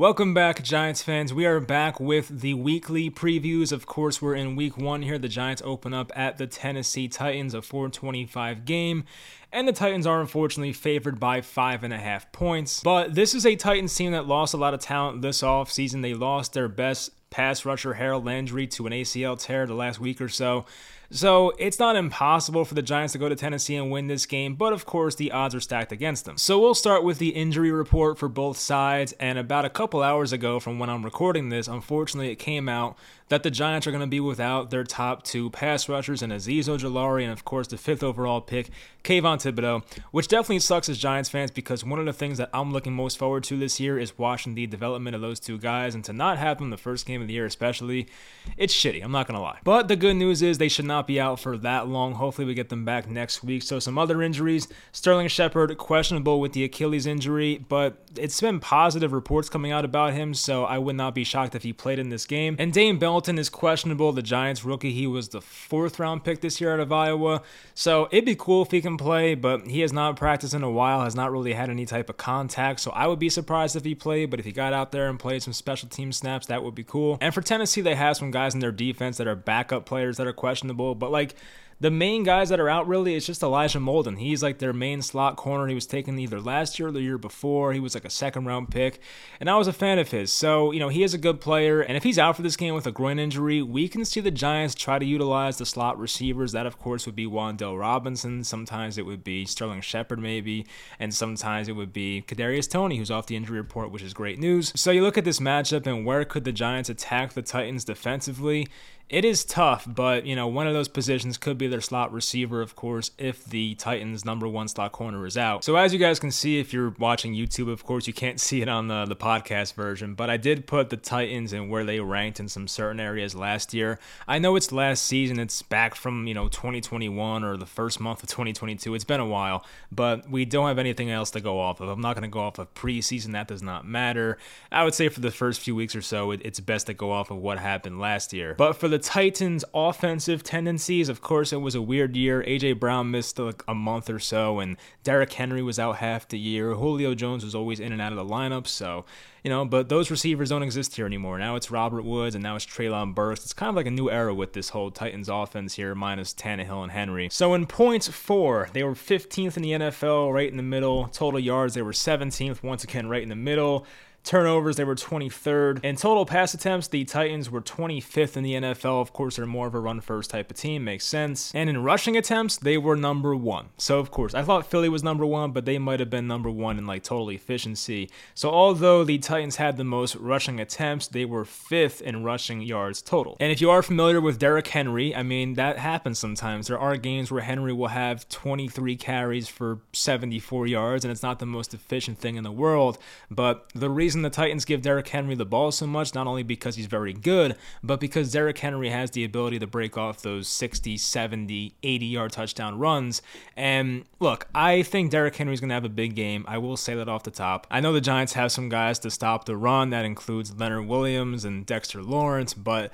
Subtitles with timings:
[0.00, 1.34] Welcome back, Giants fans.
[1.34, 3.70] We are back with the weekly previews.
[3.70, 5.18] Of course, we're in week one here.
[5.18, 9.04] The Giants open up at the Tennessee Titans, a 425 game.
[9.52, 12.80] And the Titans are unfortunately favored by five and a half points.
[12.82, 16.00] But this is a Titans team that lost a lot of talent this offseason.
[16.00, 20.22] They lost their best pass rusher, Harold Landry, to an ACL tear the last week
[20.22, 20.64] or so.
[21.12, 24.54] So it's not impossible for the Giants to go to Tennessee and win this game,
[24.54, 26.38] but of course the odds are stacked against them.
[26.38, 29.12] So we'll start with the injury report for both sides.
[29.18, 32.96] And about a couple hours ago from when I'm recording this, unfortunately it came out
[33.30, 36.64] that the Giants are going to be without their top two pass rushers and Azeez
[36.64, 38.70] Ojulari and of course the fifth overall pick,
[39.04, 42.72] Kayvon Thibodeaux, which definitely sucks as Giants fans because one of the things that I'm
[42.72, 46.04] looking most forward to this year is watching the development of those two guys and
[46.04, 48.08] to not have them the first game of the year especially,
[48.56, 49.58] it's shitty, I'm not going to lie.
[49.62, 52.14] But the good news is they should not be out for that long.
[52.14, 53.62] Hopefully we get them back next week.
[53.62, 59.12] So some other injuries, Sterling Shepard questionable with the Achilles injury, but it's been positive
[59.12, 62.08] reports coming out about him, so I would not be shocked if he played in
[62.08, 62.56] this game.
[62.58, 64.12] And Dane Belton is questionable.
[64.12, 67.42] The Giants rookie, he was the fourth round pick this year out of Iowa.
[67.74, 70.70] So it'd be cool if he can play, but he has not practiced in a
[70.70, 72.80] while, has not really had any type of contact.
[72.80, 75.18] So I would be surprised if he played, but if he got out there and
[75.18, 77.18] played some special team snaps, that would be cool.
[77.20, 80.26] And for Tennessee, they have some guys in their defense that are backup players that
[80.26, 81.34] are questionable, but like
[81.80, 84.18] the main guys that are out really is just Elijah Molden.
[84.18, 85.66] He's like their main slot corner.
[85.66, 87.72] He was taken either last year or the year before.
[87.72, 89.00] He was like a second round pick,
[89.40, 90.30] and I was a fan of his.
[90.30, 91.80] So, you know, he is a good player.
[91.80, 94.30] And if he's out for this game with a groin injury, we can see the
[94.30, 96.52] Giants try to utilize the slot receivers.
[96.52, 98.44] That, of course, would be Wan'Dale Robinson.
[98.44, 100.66] Sometimes it would be Sterling Shepard, maybe.
[100.98, 104.38] And sometimes it would be Kadarius Toney, who's off the injury report, which is great
[104.38, 104.70] news.
[104.76, 108.68] So you look at this matchup and where could the Giants attack the Titans defensively?
[109.10, 112.62] It is tough, but you know, one of those positions could be their slot receiver,
[112.62, 115.64] of course, if the Titans' number one slot corner is out.
[115.64, 118.62] So as you guys can see, if you're watching YouTube, of course, you can't see
[118.62, 121.98] it on the, the podcast version, but I did put the Titans and where they
[121.98, 123.98] ranked in some certain areas last year.
[124.28, 128.22] I know it's last season, it's back from, you know, 2021 or the first month
[128.22, 128.94] of 2022.
[128.94, 131.88] It's been a while, but we don't have anything else to go off of.
[131.88, 134.38] I'm not going to go off of preseason, that does not matter.
[134.70, 137.10] I would say for the first few weeks or so, it, it's best to go
[137.10, 138.54] off of what happened last year.
[138.54, 142.42] But for the Titans' offensive tendencies, of course, it was a weird year.
[142.46, 142.74] A.J.
[142.74, 146.74] Brown missed like a month or so, and Derrick Henry was out half the year.
[146.74, 149.04] Julio Jones was always in and out of the lineup, so
[149.44, 151.38] you know, but those receivers don't exist here anymore.
[151.38, 153.44] Now it's Robert Woods and now it's Treylon Burks.
[153.44, 156.82] It's kind of like a new era with this whole Titans offense here, minus Tannehill
[156.82, 157.28] and Henry.
[157.30, 161.08] So in points for, they were 15th in the NFL, right in the middle.
[161.08, 163.86] Total yards, they were 17th, once again, right in the middle.
[164.22, 165.82] Turnovers, they were 23rd.
[165.82, 169.00] In total pass attempts, the Titans were 25th in the NFL.
[169.00, 171.52] Of course, they're more of a run first type of team, makes sense.
[171.54, 173.70] And in rushing attempts, they were number one.
[173.78, 176.50] So, of course, I thought Philly was number one, but they might have been number
[176.50, 178.10] one in like total efficiency.
[178.34, 183.00] So, although the Titans had the most rushing attempts, they were fifth in rushing yards
[183.00, 183.36] total.
[183.38, 186.66] And if you are familiar with Derrick Henry, I mean, that happens sometimes.
[186.66, 191.38] There are games where Henry will have 23 carries for 74 yards, and it's not
[191.38, 192.98] the most efficient thing in the world.
[193.30, 196.74] But the reason the Titans give Derrick Henry the ball so much, not only because
[196.74, 197.54] he's very good,
[197.84, 202.32] but because Derrick Henry has the ability to break off those 60, 70, 80 yard
[202.32, 203.22] touchdown runs.
[203.56, 206.44] And look, I think Derrick Henry's going to have a big game.
[206.48, 207.68] I will say that off the top.
[207.70, 209.90] I know the Giants have some guys to stop the run.
[209.90, 212.90] That includes Leonard Williams and Dexter Lawrence, but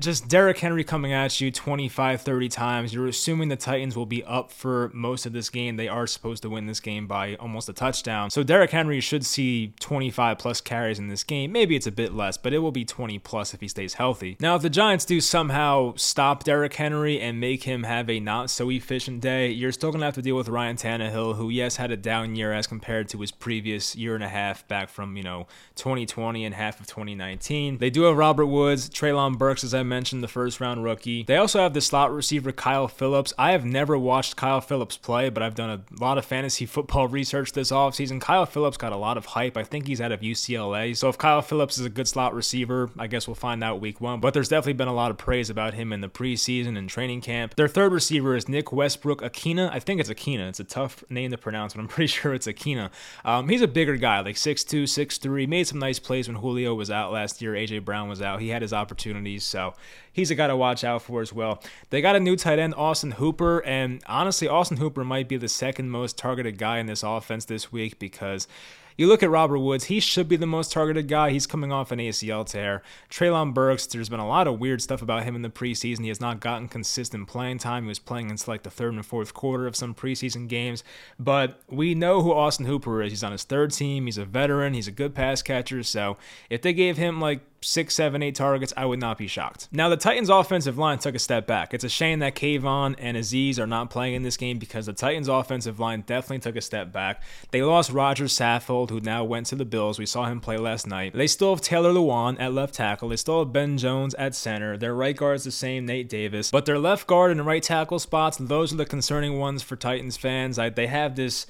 [0.00, 2.94] just Derrick Henry coming at you 25, 30 times.
[2.94, 5.76] You're assuming the Titans will be up for most of this game.
[5.76, 8.30] They are supposed to win this game by almost a touchdown.
[8.30, 11.52] So Derrick Henry should see 25 plus carries in this game.
[11.52, 14.36] Maybe it's a bit less, but it will be 20 plus if he stays healthy.
[14.40, 18.50] Now, if the Giants do somehow stop Derrick Henry and make him have a not
[18.50, 21.76] so efficient day, you're still going to have to deal with Ryan Tannehill, who, yes,
[21.76, 25.16] had a down year as compared to his previous year and a half back from,
[25.16, 27.78] you know, 2020 and half of 2019.
[27.78, 31.22] They do have Robert Woods, Treylon Burks, as I mentioned, the first round rookie.
[31.22, 33.32] They also have the slot receiver Kyle Phillips.
[33.38, 37.08] I have never watched Kyle Phillips play, but I've done a lot of fantasy football
[37.16, 38.20] research this offseason.
[38.20, 39.56] Kyle Phillips got a lot of hype.
[39.56, 40.96] I think he's out of UCLA.
[40.96, 44.00] So if Kyle Phillips is a good slot receiver, I guess we'll find out week
[44.00, 44.20] one.
[44.20, 47.20] But there's definitely been a lot of praise about him in the preseason and training
[47.20, 47.54] camp.
[47.56, 49.70] Their third receiver is Nick Westbrook Akina.
[49.72, 50.48] I think it's Akina.
[50.48, 52.90] It's a tough name to pronounce, but I'm pretty sure it's Akina.
[53.24, 55.48] Um, he's a bigger guy, like 6'2, 6'3.
[55.48, 57.52] Made some nice plays when Julio was out last year.
[57.52, 58.40] AJ Brown was out.
[58.40, 59.44] He had his opportunities.
[59.44, 59.65] So
[60.12, 61.62] he's a guy to watch out for as well.
[61.90, 65.48] They got a new tight end, Austin Hooper, and honestly, Austin Hooper might be the
[65.48, 68.46] second most targeted guy in this offense this week because
[68.96, 71.30] you look at Robert Woods, he should be the most targeted guy.
[71.30, 72.82] He's coming off an ACL tear.
[73.10, 76.00] Treylon Burks, there's been a lot of weird stuff about him in the preseason.
[76.00, 77.84] He has not gotten consistent playing time.
[77.84, 80.82] He was playing into like the third and fourth quarter of some preseason games.
[81.18, 83.12] But we know who Austin Hooper is.
[83.12, 84.06] He's on his third team.
[84.06, 84.72] He's a veteran.
[84.72, 85.82] He's a good pass catcher.
[85.82, 86.16] So
[86.48, 89.68] if they gave him like six, seven, eight targets, I would not be shocked.
[89.72, 91.74] Now, the Titans' offensive line took a step back.
[91.74, 94.92] It's a shame that Kayvon and Azeez are not playing in this game because the
[94.92, 97.22] Titans' offensive line definitely took a step back.
[97.50, 99.98] They lost Roger Saffold, who now went to the Bills.
[99.98, 101.14] We saw him play last night.
[101.14, 103.08] They still have Taylor Lewan at left tackle.
[103.08, 104.76] They still have Ben Jones at center.
[104.76, 106.50] Their right guard is the same, Nate Davis.
[106.50, 110.16] But their left guard and right tackle spots, those are the concerning ones for Titans
[110.16, 110.58] fans.
[110.58, 111.46] I, they have this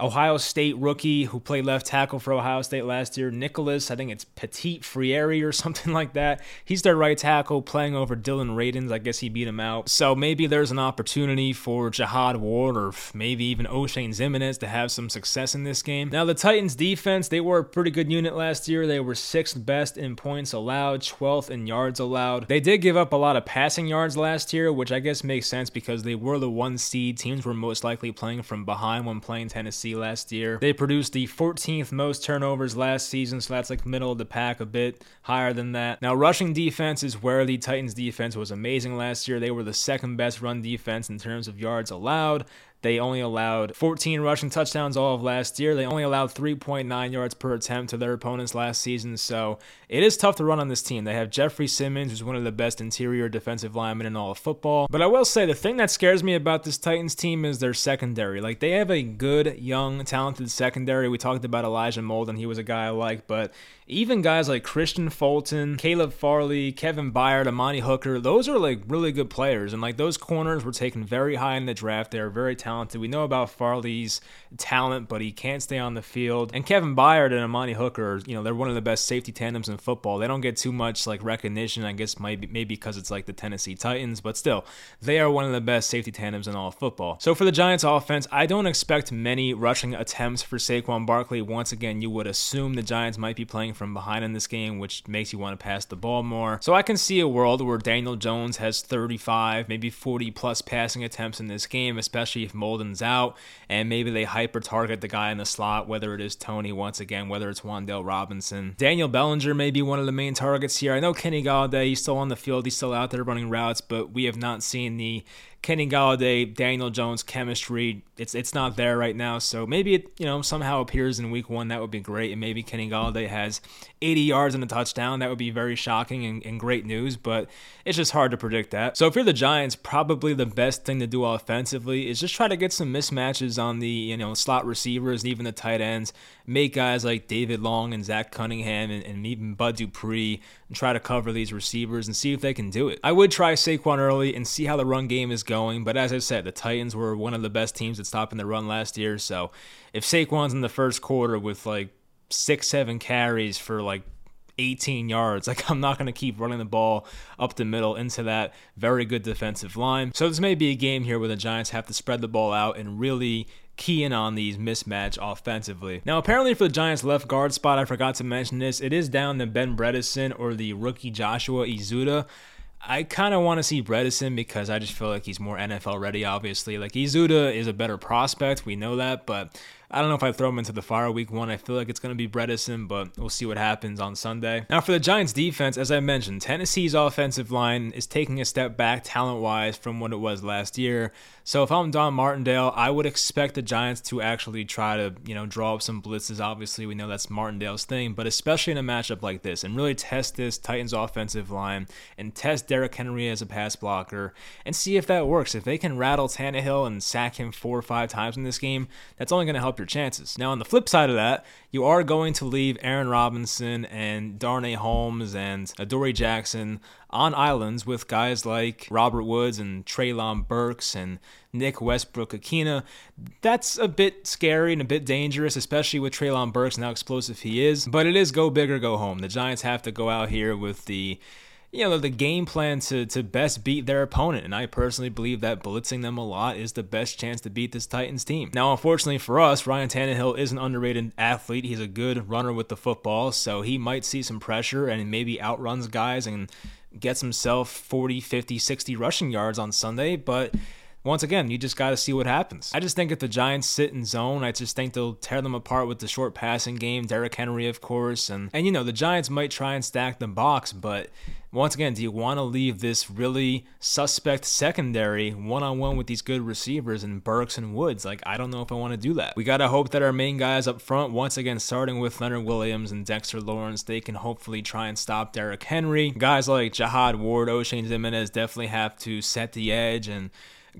[0.00, 4.10] Ohio State rookie who played left tackle for Ohio State last year, Nicholas, I think
[4.10, 6.40] it's Petit-Frere or something like that.
[6.64, 8.92] He's their right tackle playing over Dillon Radunz.
[8.92, 9.88] I guess he beat him out.
[9.88, 14.90] So maybe there's an opportunity for Jihad Ward or maybe even Oshane Ximines to have
[14.90, 16.08] some success in this game.
[16.10, 18.86] Now, the Titans defense, they were a pretty good unit last year.
[18.86, 22.48] They were sixth best in points allowed, 12th in yards allowed.
[22.48, 25.46] They did give up a lot of passing yards last year, which I guess makes
[25.46, 27.18] sense because they were the one seed.
[27.18, 30.58] Teams were most likely playing from behind when playing Tennessee last year.
[30.60, 34.60] They produced the 14th most turnovers last season, so that's like middle of the pack,
[34.60, 36.02] a bit higher than that.
[36.02, 39.40] Now, rushing defense is where the Titans defense was amazing last year.
[39.40, 42.46] They were the second best run defense in terms of yards allowed.
[42.82, 45.74] They only allowed 14 rushing touchdowns all of last year.
[45.74, 49.16] They only allowed 3.9 yards per attempt to their opponents last season.
[49.18, 49.58] So
[49.90, 51.02] it is tough to run on this team.
[51.02, 54.38] They have Jeffrey Simmons, who's one of the best interior defensive linemen in all of
[54.38, 54.86] football.
[54.88, 57.74] But I will say the thing that scares me about this Titans team is their
[57.74, 58.40] secondary.
[58.40, 61.08] Like they have a good, young, talented secondary.
[61.08, 62.38] We talked about Elijah Molden.
[62.38, 63.52] He was a guy I like, but
[63.90, 69.10] even guys like Kristian Fulton, Caleb Farley, Kevin Byard, Amani Hooker, those are like really
[69.10, 69.72] good players.
[69.72, 72.12] And like those corners were taken very high in the draft.
[72.12, 73.00] They are very talented.
[73.00, 74.20] We know about Farley's
[74.56, 76.52] talent, but he can't stay on the field.
[76.54, 79.68] And Kevin Byard and Amani Hooker, you know, they're one of the best safety tandems
[79.68, 80.18] in football.
[80.18, 83.32] They don't get too much like recognition, I guess maybe maybe because it's like the
[83.32, 84.64] Tennessee Titans, but still,
[85.00, 87.18] they are one of the best safety tandems in all of football.
[87.20, 91.42] So for the Giants offense, I don't expect many rushing attempts for Saquon Barkley.
[91.42, 94.78] Once again, you would assume the Giants might be playing from behind in this game,
[94.78, 96.58] which makes you want to pass the ball more.
[96.62, 101.04] So I can see a world where Daniel Jones has 35, maybe 40 plus passing
[101.04, 103.36] attempts in this game, especially if Molden's out,
[103.68, 107.00] and maybe they hyper target the guy in the slot, whether it is Toney once
[107.00, 108.74] again, whether it's Wan'Dale Robinson.
[108.78, 110.92] Daniel Bellinger may be one of the main targets here.
[110.92, 113.80] I know Kenny Golladay, he's still on the field, he's still out there running routes,
[113.80, 115.24] but we have not seen the
[115.62, 118.02] Kenny Golladay, Daniel Jones chemistry.
[118.16, 119.38] It's it's not there right now.
[119.38, 121.68] So maybe it you know somehow appears in Week One.
[121.68, 122.32] That would be great.
[122.32, 123.60] And maybe Kenny Golladay has
[124.00, 125.18] 80 yards and a touchdown.
[125.18, 127.18] That would be very shocking and, and great news.
[127.18, 127.50] But
[127.84, 128.96] it's just hard to predict that.
[128.96, 132.48] So if you're the Giants, probably the best thing to do offensively is just try
[132.48, 136.14] to get some mismatches on the you know slot receivers and even the tight ends.
[136.46, 140.94] Make guys like David Long and Zach Cunningham and, and even Bud Dupree and try
[140.94, 142.98] to cover these receivers and see if they can do it.
[143.04, 145.84] I would try Saquon early and see how the run game is going.
[145.84, 148.46] But as I said, the Titans were one of the best teams at stopping the
[148.46, 149.18] run last year.
[149.18, 149.50] So
[149.92, 151.90] if Saquon's in the first quarter with like
[152.30, 154.02] six, seven carries for like
[154.60, 155.48] 18 yards.
[155.50, 157.06] Like, I'm not going to keep running the ball
[157.36, 160.12] up the middle into that very good defensive line.
[160.14, 162.52] So, this may be a game here where the Giants have to spread the ball
[162.52, 166.02] out and really key in on these mismatch offensively.
[166.04, 169.08] Now, apparently for the Giants left guard spot, I forgot to mention this, it is
[169.08, 172.26] down to Ben Bredeson or the rookie Joshua Ezeudu.
[172.82, 176.00] I kind of want to see Bredeson because I just feel like he's more NFL
[176.00, 176.78] ready, obviously.
[176.78, 179.60] Like, Ezeudu is a better prospect, we know that, but
[179.92, 181.50] I don't know if I throw him into the fire week one.
[181.50, 184.64] I feel like it's going to be Bredeson, but we'll see what happens on Sunday.
[184.70, 188.76] Now, for the Giants defense, as I mentioned, Tennessee's offensive line is taking a step
[188.76, 191.12] back talent wise from what it was last year.
[191.42, 195.34] So if I'm Don Martindale, I would expect the Giants to actually try to, you
[195.34, 196.38] know, draw up some blitzes.
[196.40, 199.96] Obviously, we know that's Martindale's thing, but especially in a matchup like this and really
[199.96, 204.96] test this Titans offensive line and test Derrick Henry as a pass blocker and see
[204.96, 205.56] if that works.
[205.56, 208.86] If they can rattle Tannehill and sack him four or five times in this game,
[209.16, 210.38] that's only going to help your chances.
[210.38, 214.38] Now, on the flip side of that, you are going to leave Aaron Robinson and
[214.38, 220.94] Darnay Holmes and Adoree Jackson on islands with guys like Robert Woods and Treylon Burks
[220.94, 221.18] and
[221.52, 222.84] Nick Westbrook-Ikhine.
[223.40, 227.40] That's a bit scary and a bit dangerous, especially with Treylon Burks and how explosive
[227.40, 227.86] he is.
[227.86, 229.20] But it is go big or go home.
[229.20, 231.18] The Giants have to go out here with the
[231.72, 234.44] you know, the game plan to, to best beat their opponent.
[234.44, 237.72] And I personally believe that blitzing them a lot is the best chance to beat
[237.72, 238.50] this Titans team.
[238.52, 241.64] Now, unfortunately for us, Ryan Tannehill is an underrated athlete.
[241.64, 245.40] He's a good runner with the football, so he might see some pressure and maybe
[245.40, 246.50] outruns guys and
[246.98, 250.16] gets himself 40, 50, 60 rushing yards on Sunday.
[250.16, 250.54] But
[251.02, 252.70] once again, you just got to see what happens.
[252.74, 255.54] I just think if the Giants sit in zone, I just think they'll tear them
[255.54, 257.06] apart with the short passing game.
[257.06, 260.28] Derrick Henry, of course, and and you know the Giants might try and stack the
[260.28, 261.08] box, but
[261.52, 266.06] once again, do you want to leave this really suspect secondary one on one with
[266.06, 268.04] these good receivers in Burks and Woods?
[268.04, 269.34] Like, I don't know if I want to do that.
[269.34, 272.44] We got to hope that our main guys up front, once again, starting with Leonard
[272.44, 276.10] Williams and Dexter Lawrence, they can hopefully try and stop Derrick Henry.
[276.10, 280.30] Guys like Jihad Ward, Oshane Ximines definitely have to set the edge and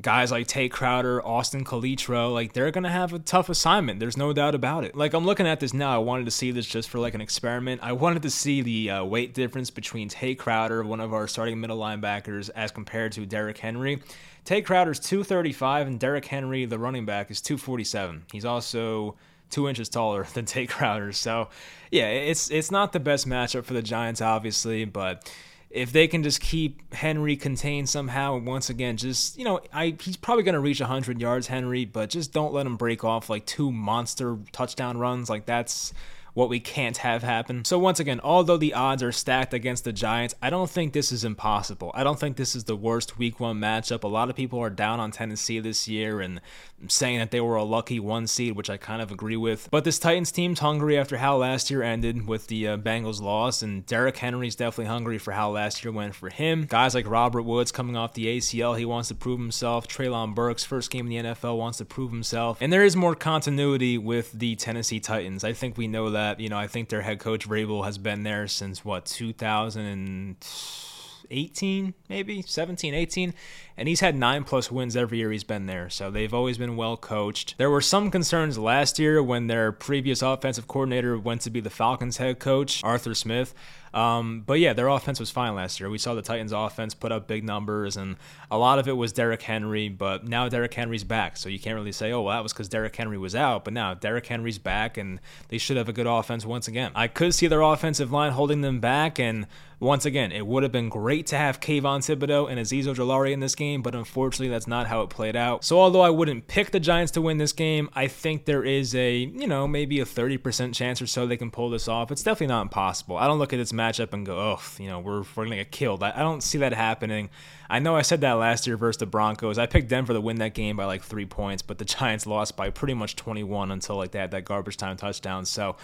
[0.01, 4.01] guys like Tae Crowder, Austin Calitro, like they're gonna have a tough assignment.
[4.01, 4.95] There's no doubt about it.
[4.95, 5.95] Like I'm looking at this now.
[5.95, 7.81] I wanted to see this just for like an experiment.
[7.83, 11.61] I wanted to see the uh, weight difference between Tae Crowder, one of our starting
[11.61, 14.03] middle linebackers, as compared to Derrick Henry.
[14.45, 18.25] Tae Crowder's 235, and Derrick Henry, the running back, is 247.
[18.33, 19.17] He's also
[19.51, 21.13] two inches taller than Tae Crowder.
[21.13, 21.49] So,
[21.91, 25.31] yeah, it's it's not the best matchup for the Giants, obviously, but
[25.71, 30.17] if they can just keep Henry contained somehow, once again, just you know, I he's
[30.17, 33.47] probably going to reach 100 yards, Henry, but just don't let him break off like
[33.47, 35.31] two monster touchdown runs.
[35.31, 35.95] Like that's
[36.35, 37.65] what we can't have happen.
[37.65, 41.13] So once again, although the odds are stacked against the Giants, I don't think this
[41.13, 41.91] is impossible.
[41.95, 44.05] I don't think this is the worst week 1 matchup.
[44.05, 46.41] A lot of people are down on Tennessee this year and
[46.89, 49.69] saying that they were a lucky one seed, which I kind of agree with.
[49.71, 53.63] But this Titans team's hungry after how last year ended with the uh, Bengals loss,
[53.63, 56.67] and Derrick Henry's definitely hungry for how last year went for him.
[56.67, 59.89] Guys like Robert Woods coming off the ACL, he wants to prove himself.
[59.89, 62.59] Treylon Burks, first game in the NFL, wants to prove himself.
[62.61, 65.45] And there is more continuity with the Tennessee Titans.
[65.45, 66.20] I think we know that.
[66.39, 72.43] You know, I think their head coach Vrabel has been there since what 2018, maybe
[72.43, 73.35] 17, 18.
[73.77, 75.89] And he's had nine plus wins every year he's been there.
[75.89, 77.57] So they've always been well coached.
[77.59, 81.71] There were some concerns last year when their previous offensive coordinator went to be the
[81.71, 83.55] Falcons head coach, Arthur Smith.
[83.93, 85.91] Um, but yeah, their offense was fine last year.
[85.91, 88.17] We saw the Titans' offense put up big numbers, and
[88.51, 89.89] a lot of it was Derrick Henry.
[89.89, 92.69] But now Derrick Henry's back, so you can't really say, "Oh, well, that was because
[92.69, 96.07] Derrick Henry was out." But now Derrick Henry's back, and they should have a good
[96.07, 96.93] offense once again.
[96.95, 99.47] I could see their offensive line holding them back, and
[99.81, 103.41] once again, it would have been great to have Kayvon Thibodeaux and Azeez Ojulari in
[103.41, 105.65] this game, but unfortunately, that's not how it played out.
[105.65, 108.95] So although I wouldn't pick the Giants to win this game, I think there is
[108.95, 112.13] a, you know, maybe a 30% chance or so they can pull this off.
[112.13, 113.17] It's definitely not impossible.
[113.17, 115.57] I don't look at this matchup and go, oh, you know, we're, we're going to
[115.57, 116.03] get killed.
[116.03, 117.31] I, I don't see that happening.
[117.71, 119.57] I know I said that last year versus the Broncos.
[119.57, 122.57] I picked Denver to win that game by like three points, but the Giants lost
[122.57, 125.47] by pretty much 21 until like they had that garbage time touchdown.
[125.47, 125.77] So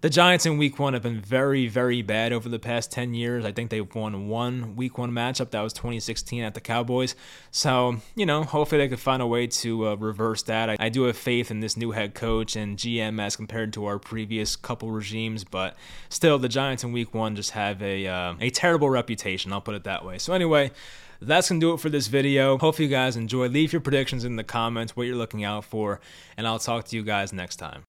[0.00, 3.43] the Giants in week one have been very, very bad over the past 10 years.
[3.44, 5.50] I think they've won one week one matchup.
[5.50, 7.14] That was 2016 at the Cowboys.
[7.50, 10.70] So, you know, hopefully they could find a way to uh, reverse that.
[10.70, 13.86] I, I do have faith in this new head coach and GM as compared to
[13.86, 15.76] our previous couple regimes, but
[16.08, 19.52] still, the Giants in week one just have a, uh, a terrible reputation.
[19.52, 20.18] I'll put it that way.
[20.18, 20.70] So, anyway,
[21.20, 22.58] that's to do it for this video.
[22.58, 23.48] Hope you guys enjoy.
[23.48, 26.00] Leave your predictions in the comments, what you're looking out for,
[26.36, 27.84] and I'll talk to you guys next time.